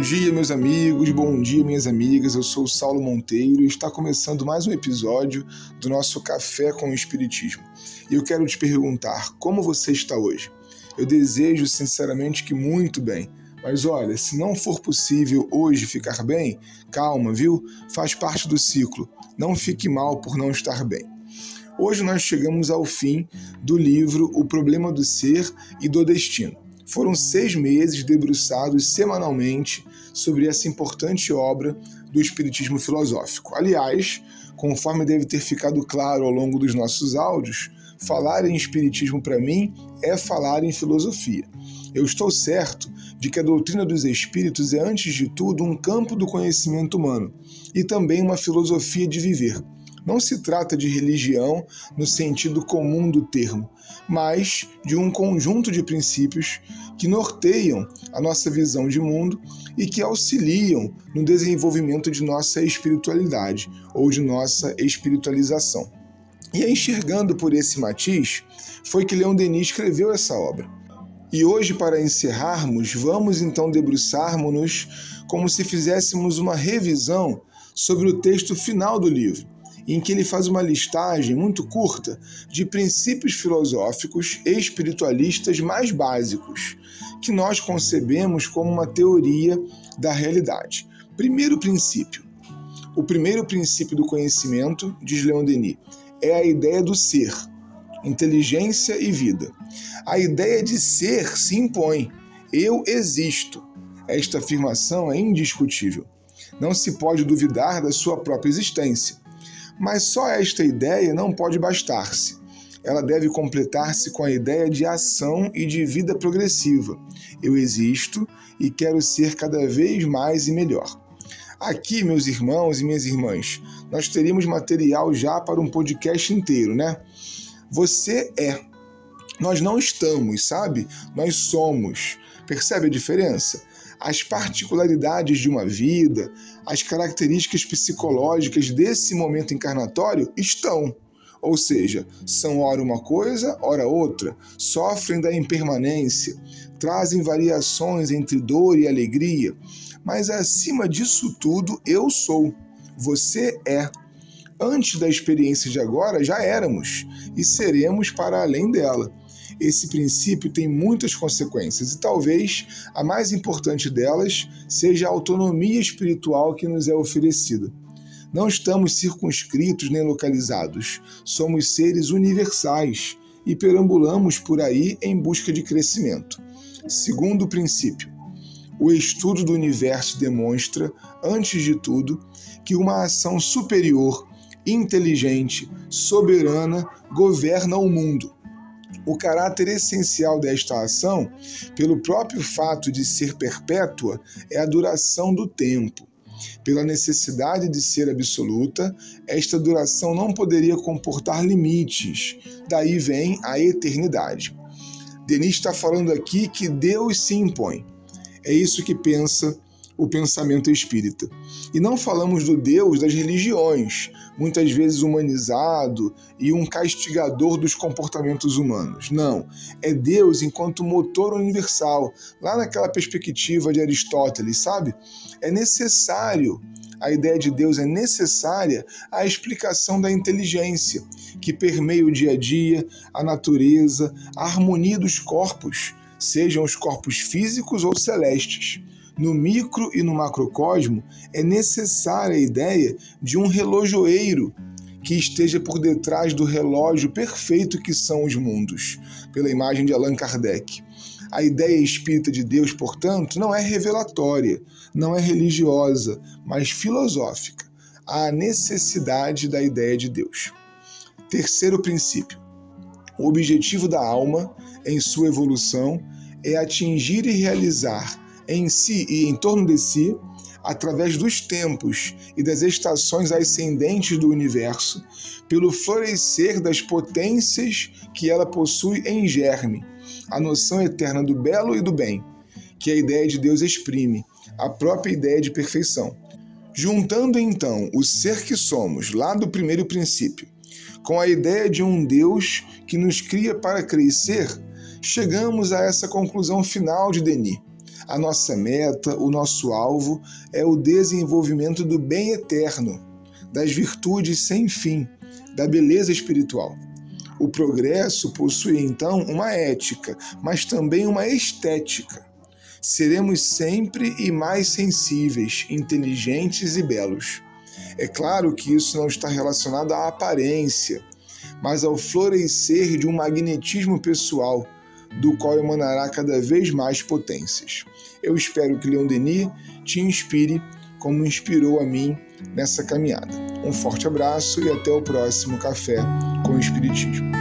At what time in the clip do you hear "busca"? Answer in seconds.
175.20-175.52